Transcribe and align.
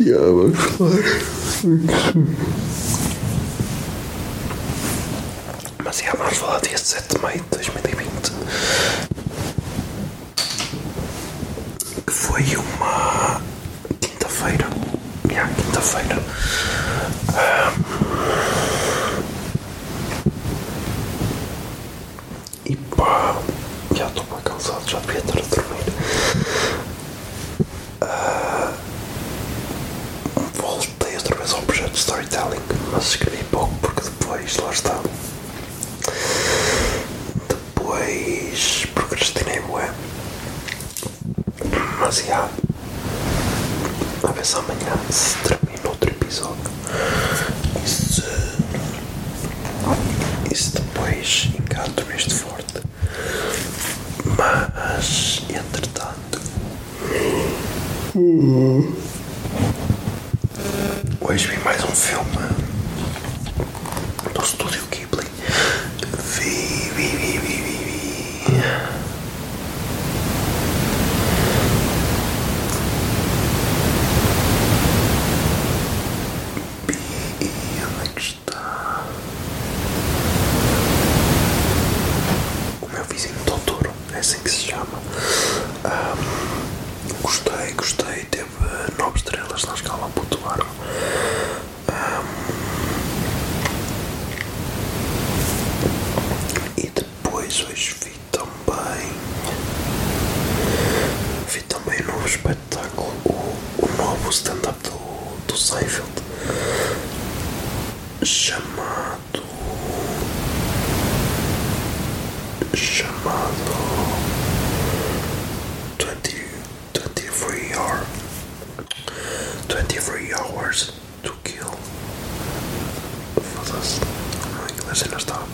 Já 0.00 0.16
vamos 0.18 0.58
falar. 0.58 0.92
Mas 5.84 5.98
já 5.98 6.12
vamos 6.14 6.38
falar 6.38 6.60
dia 6.60 6.78
7 6.78 7.14
de 7.16 7.22
maio 7.22 7.40
de 7.40 7.48
2020. 7.50 8.32
Que 12.06 12.12
foi 12.12 12.42
uma 12.56 13.40
quinta-feira. 14.00 14.66
Já, 15.32 15.46
quinta-feira. 15.48 16.22
E 22.66 22.76
pá, 22.76 23.36
já 23.96 24.06
estou 24.06 24.24
bem 24.24 24.40
cansado, 24.44 24.88
já 24.88 24.98
devia 25.00 25.18
estar 25.18 25.38
a 25.38 25.42
dormir. 25.42 25.84
Ah, 28.02 28.72
voltei 30.54 31.14
outra 31.16 31.36
vez 31.36 31.52
ao 31.52 31.62
projeto 31.62 31.92
de 31.92 31.98
storytelling, 31.98 32.60
mas 32.92 33.04
escrevi 33.08 33.42
pouco 33.50 33.74
porque 33.80 34.02
depois, 34.02 34.56
lá 34.58 34.69
está. 34.80 34.98
Depois 37.48 38.86
procrastinei 38.94 39.60
bué. 39.60 39.92
Mas 41.98 42.16
já. 42.24 42.48
A 44.22 44.32
ver 44.32 44.46
se 44.46 44.56
amanhã 44.56 44.96
se 45.10 45.36
termina 45.38 45.88
outro 45.88 46.10
episódio. 46.10 46.56
E 47.84 47.88
se 47.88 48.22
e 50.50 50.56
se 50.56 50.72
depois 50.72 51.48
encanto 51.58 52.04
neste 52.06 52.34
forte. 52.34 52.80
Mas, 54.38 55.42
entretanto, 55.50 56.40
hoje 61.20 61.48
vi 61.48 61.58
mais 61.62 61.84
um 61.84 61.88
filme 61.88 62.30
do 64.34 64.42
estúdio 64.42 64.80
Ghibli. 64.90 65.26
Vi, 66.36 66.90
vi, 66.96 67.08
vi, 67.16 67.38
vi, 67.38 67.56
vi, 67.56 67.84
vi. 67.84 68.60
Vi, 76.86 76.98
onde 77.84 78.08
é 78.08 78.12
que 78.14 78.20
está? 78.20 79.04
O 82.80 82.88
meu 82.88 83.04
vizinho 83.04 83.34
Totoro, 83.44 83.92
é 84.14 84.18
assim 84.18 84.38
que 84.40 84.50
se 84.50 84.68
chama. 84.68 84.98
Ahm, 85.84 87.22
gostei, 87.22 87.72
gostei, 87.74 88.24
teve 88.30 88.48
9 88.98 89.20
e 96.76 96.88
depois 96.88 97.64
hoje 97.68 97.94
vi 98.02 98.12
também. 98.32 99.12
Vi 101.48 101.60
também 101.62 102.00
um 102.02 102.06
novo 102.12 102.26
espetáculo, 102.26 103.12
o, 103.78 103.88
novo 103.98 104.30
stand-up 104.30 104.78
do, 104.82 105.46
do 105.46 105.56
Seinfeld. 105.56 106.10
Chamado 108.22 108.99
lo 125.10 125.16
estaba 125.16 125.49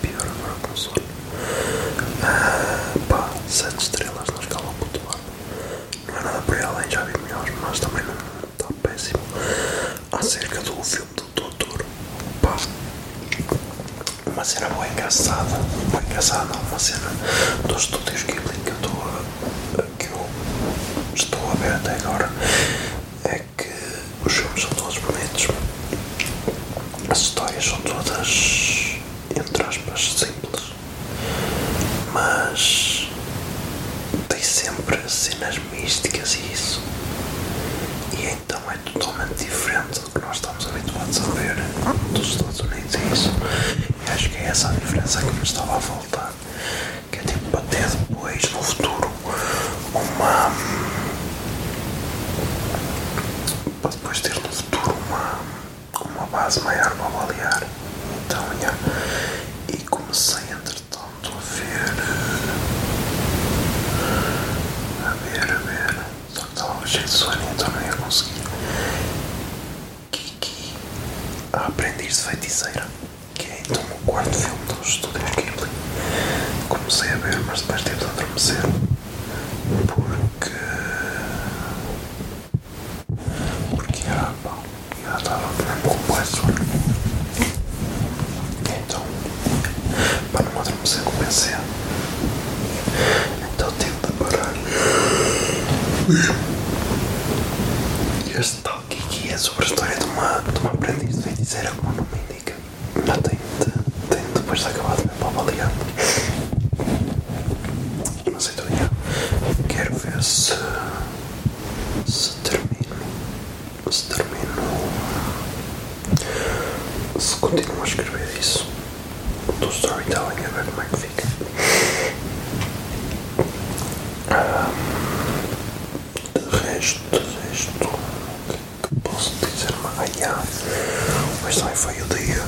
é 38.77 38.91
totalmente 38.91 39.45
diferente 39.45 40.01
do 40.01 40.11
que 40.11 40.19
nós 40.19 40.37
estamos 40.37 40.67
habituados 40.67 41.19
a 41.19 41.23
ver 41.33 41.57
dos 42.13 42.29
Estados 42.29 42.61
Unidos 42.61 42.95
e 42.95 43.13
isso. 43.13 43.33
E 44.07 44.11
acho 44.11 44.29
que 44.31 44.37
é 44.37 44.45
essa 44.47 44.69
a 44.69 44.73
diferença 44.73 45.21
que 45.21 45.33
me 45.33 45.43
estava 45.43 45.77
a 45.77 45.81
faltar. 45.81 46.33
Que 47.11 47.19
é 47.19 47.23
tipo 47.23 47.51
bater 47.51 47.89
depois, 47.89 48.43
no 48.53 48.63
futuro, 48.63 49.11
uma. 49.95 50.53
para 53.83 53.91
depois 53.91 54.21
ter 54.21 54.35
no 54.35 54.49
futuro 54.49 54.97
uma, 55.09 55.41
uma 56.11 56.27
base 56.27 56.61
maior 56.61 56.91
para 56.91 57.07
avaliar. 57.07 57.63
Então, 58.27 58.45
yeah. 58.59 58.77
E 59.69 59.77
comecei 59.85 60.43
entretanto 60.53 61.33
a 61.33 61.41
ver. 61.55 61.95
A 65.07 65.11
ver, 65.25 65.51
a 65.51 65.59
ver. 65.59 65.97
Só 66.35 66.43
que 66.43 66.49
estava 66.53 66.87
cheio 66.87 67.05
de 67.05 67.11
sono 67.11 67.43
então 67.55 67.69
não 67.71 67.86
a 71.57 71.69
aprendiz 71.69 72.19
de 72.19 72.23
feiticeira, 72.25 72.87
que 73.35 73.47
é 73.47 73.61
então 73.63 73.83
o 73.83 74.05
quarto 74.05 74.37
filme 74.37 74.59
dos 74.67 74.89
estúdios 74.89 75.31
Ghibli. 75.31 75.71
Comecei 76.69 77.09
a 77.11 77.17
ver, 77.17 77.39
mas 77.47 77.63
depois 77.63 77.81
tive 77.83 77.97
de 77.97 78.05
adormecer. 78.05 78.61
Porque. 79.87 80.51
Porque 83.75 84.03
já, 84.03 84.35
pá, 84.45 84.59
já 85.03 85.17
estava 85.17 85.47
um 85.47 85.81
pouco 85.81 86.13
mais 86.13 86.29
sono. 86.29 86.55
Então, 88.85 89.03
para 90.33 90.43
não 90.51 90.61
adormecer, 90.61 91.03
comecei. 91.05 91.55
Então 93.55 93.73
tive 93.79 93.97
de 94.07 94.13
parar. 94.13 94.55
Este 98.39 98.57
tal 98.61 98.83
Kiki 98.91 99.31
é 99.33 99.39
sobre 99.39 99.65
a 99.65 99.69
história 99.69 99.97
de 99.97 100.07
feiticeira, 101.47 101.71
como 101.77 101.93
o 101.93 101.97
nome 101.97 102.09
indica. 102.29 102.55
Já 103.07 103.17
tem 103.19 103.39
de, 103.61 103.71
tem 104.09 104.25
depois 104.35 104.59
de 104.59 104.67
ver 104.67 105.09
para 105.19 105.29
avaliado. 105.29 105.75
Mas 108.33 108.49
então, 108.49 108.67
yeah, 108.67 108.91
quero 109.69 109.95
ver 109.95 110.23
se. 110.23 110.55
se 112.07 112.31
termino. 112.43 112.97
se 113.91 114.05
termino. 114.09 114.47
se 117.19 117.37
continuo 117.37 117.83
a 117.83 117.85
escrever 117.87 118.29
isso 118.39 118.67
do 119.61 119.69
storytelling, 119.69 120.45
a 120.45 120.49
ver 120.49 120.65
como 120.67 120.83
é 120.83 120.85
que 120.87 120.97
fica. 120.97 121.27
Ah, 124.31 124.71
de 126.35 126.57
resto, 126.69 127.01
de 127.11 127.49
resto, 127.49 127.71
o 127.85 128.49
que 128.49 128.55
é 128.55 128.89
que 128.89 128.95
posso 129.03 129.31
dizer? 129.37 129.75
Ah, 129.99 130.05
yeah. 130.19 130.43
Hoje 131.47 131.61
também 131.61 131.65
foi 131.77 131.93
o 132.01 132.07
dia. 132.07 132.43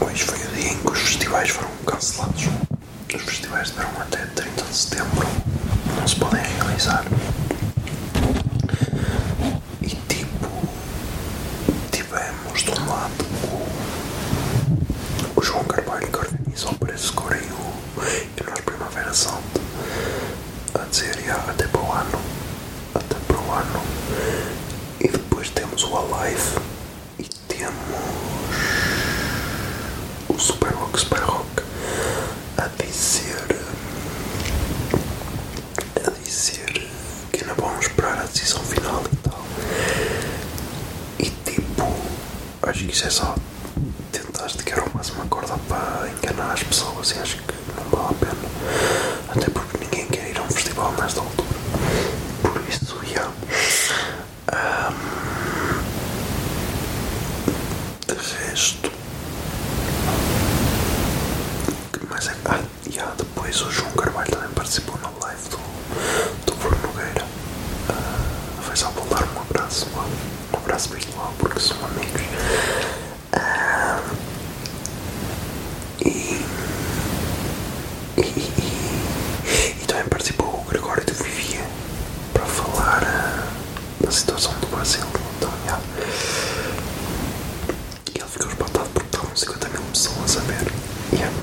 Hoje 0.00 0.24
foi 0.24 0.38
o 0.38 0.48
dia 0.54 0.72
em 0.72 0.76
que 0.78 0.88
os 0.90 0.98
festivais 1.00 1.50
foram 1.50 1.70
cancelados. 1.86 2.48
Os 3.14 3.22
festivais 3.22 3.70
deram 3.70 3.90
até 4.00 4.18
30 4.26 4.62
de 4.64 4.76
setembro. 4.76 5.26
Não 5.98 6.06
se 6.08 6.16
podem 6.16 6.40
realizar. 6.42 7.04
E 9.82 9.88
tipo, 9.88 10.48
tivemos 11.92 12.62
de 12.62 12.70
um 12.70 12.88
lado 12.88 13.24
o, 13.52 15.40
o 15.40 15.42
João 15.42 15.64
Carvalho 15.64 16.06
que 16.08 16.16
organizou 16.16 16.72
o 16.72 16.78
Preço 16.78 17.08
Seguro 17.08 17.34
e 17.36 17.38
o, 17.38 18.04
e 18.04 18.42
o 18.42 18.50
nosso 18.50 18.62
Primavera 18.62 19.12
Sound 19.14 19.42
a 20.74 20.84
dizer 20.90 21.18
"Ya, 21.26 21.36
até 21.36 21.66
para 21.66 21.80
o 21.80 21.92
ano, 21.92 22.20
até 22.94 23.14
para 23.26 23.36
o 23.38 23.52
ano. 23.52 23.80
E 25.00 25.08
depois 25.08 25.50
temos 25.50 25.82
o 25.84 25.89
Alive 26.00 26.58
e 27.18 27.24
temos 27.46 27.74
o 30.30 30.38
Super 30.38 30.72
Rock 30.72 30.98
Super 30.98 31.20
Rock 31.20 31.62
a 32.56 32.68
dizer 32.82 33.44
a 36.06 36.10
dizer 36.24 36.88
que 37.30 37.40
ainda 37.42 37.52
vão 37.54 37.78
esperar 37.78 38.18
a 38.18 38.22
decisão 38.24 38.60
final 38.62 39.02
e 39.12 39.16
tal. 39.16 39.44
E 41.18 41.24
tipo, 41.44 41.94
acho 42.62 42.84
que 42.86 42.92
isso 42.92 43.06
é 43.06 43.10
só 43.10 43.34
tentar 44.10 44.46
esticar 44.46 44.80
ao 44.80 44.88
máximo 44.94 45.22
a 45.22 45.26
corda 45.26 45.58
para 45.68 46.08
enganar 46.08 46.52
as 46.54 46.62
pessoas 46.62 47.10
e 47.10 47.18
acho 47.18 47.36
que 47.36 47.54
não 47.76 47.84
vale 47.90 48.14
a 48.14 48.26
pena. 48.26 48.48
Até 49.28 49.50
porque 49.50 49.78
ninguém 49.84 50.06
quer 50.06 50.30
ir 50.30 50.38
a 50.38 50.42
um 50.42 50.48
festival 50.48 50.92
nesta 50.92 51.20
altura. 51.20 51.48
Por 52.42 52.62
isso, 52.68 52.98
já. 53.12 53.30
de 58.06 58.14
resto. 58.14 58.90
O 62.02 62.06
Ah, 62.52 62.60
já, 62.90 63.06
depois 63.16 63.60
o 63.62 63.70
João 63.70 63.90
Carvalho 63.92 64.30
também 64.30 64.48
participou 64.50 64.98
na 64.98 65.10
live 65.26 65.48
do, 65.50 65.58
do 66.46 66.54
Bruno 66.56 66.76
Nogueira. 66.82 67.24
Ah, 67.88 68.62
foi 68.62 68.76
só 68.76 68.90
para 68.90 69.04
dar 69.04 69.24
um 69.36 69.40
abraço, 69.40 69.86
um 70.52 70.56
abraço 70.56 70.88
virtual, 70.90 71.32
porque 71.38 71.60
são 71.60 71.76
amigos. 71.84 72.22
Ah, 73.32 74.00
e, 76.04 76.42
e, 78.16 78.22
e, 78.22 79.76
e 79.82 79.86
também 79.86 80.04
participou 80.06 80.48
o 80.48 80.64
Gregório 80.68 81.04
de 81.04 81.12
Vivier 81.12 81.64
para 82.32 82.46
falar 82.46 83.02
ah, 83.04 83.46
da 84.00 84.10
situação 84.10 84.52
do 84.60 84.66
Brasil. 84.68 85.04
Então, 85.38 85.50
já. 85.66 85.78
E 88.14 88.18
ele 88.18 88.28
ficou 88.28 88.48
espantado 88.48 88.88
porque 88.90 89.08
estavam 89.16 89.36
50 89.36 89.68
mil 89.68 89.82
pessoas 89.92 90.36
a 90.36 90.40
ver. 90.40 90.72
Yeah. 91.12 91.34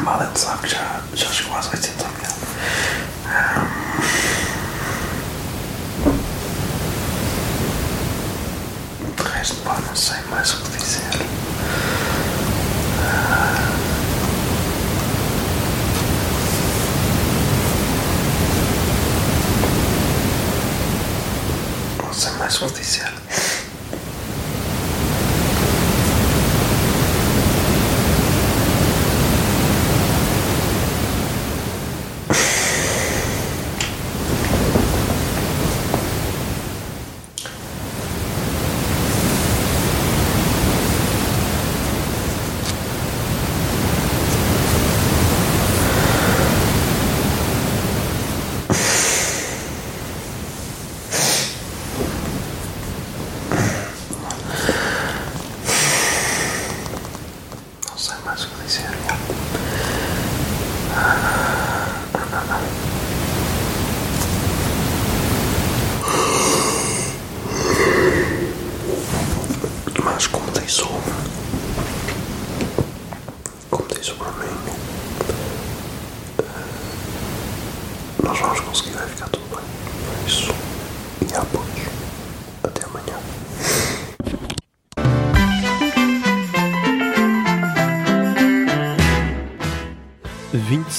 Um, 0.00 0.04
mal 0.04 0.22
ele 0.22 0.36
sabe 0.38 0.62
que 0.62 0.68
já, 0.68 1.02
já 1.14 1.26
chegou 1.28 1.56
às 1.56 1.66
80 1.72 2.04
mil. 2.04 2.14
Um, 9.06 9.10
de 9.16 9.22
resto, 9.22 9.56
pá, 9.64 9.76
não 22.02 22.12
sei 22.12 22.32
mais 22.38 22.60
o 22.60 22.66
que 22.66 22.80
dizer. 22.80 23.43
Não 57.94 57.98
sei 58.00 58.16
mais 58.24 58.42
o 58.42 58.48
que 58.48 58.62
dizer. 58.64 58.90
Mas 70.02 70.26
como 70.26 70.50
diz 70.50 70.78
o. 70.80 70.88
Como 73.70 73.88
diz 73.88 74.08
o 74.08 74.14
Bruninho, 74.16 74.76
nós 78.24 78.40
vamos 78.40 78.58
conseguir, 78.58 78.90
vai 78.90 79.06
ficar 79.06 79.28
tudo 79.28 79.43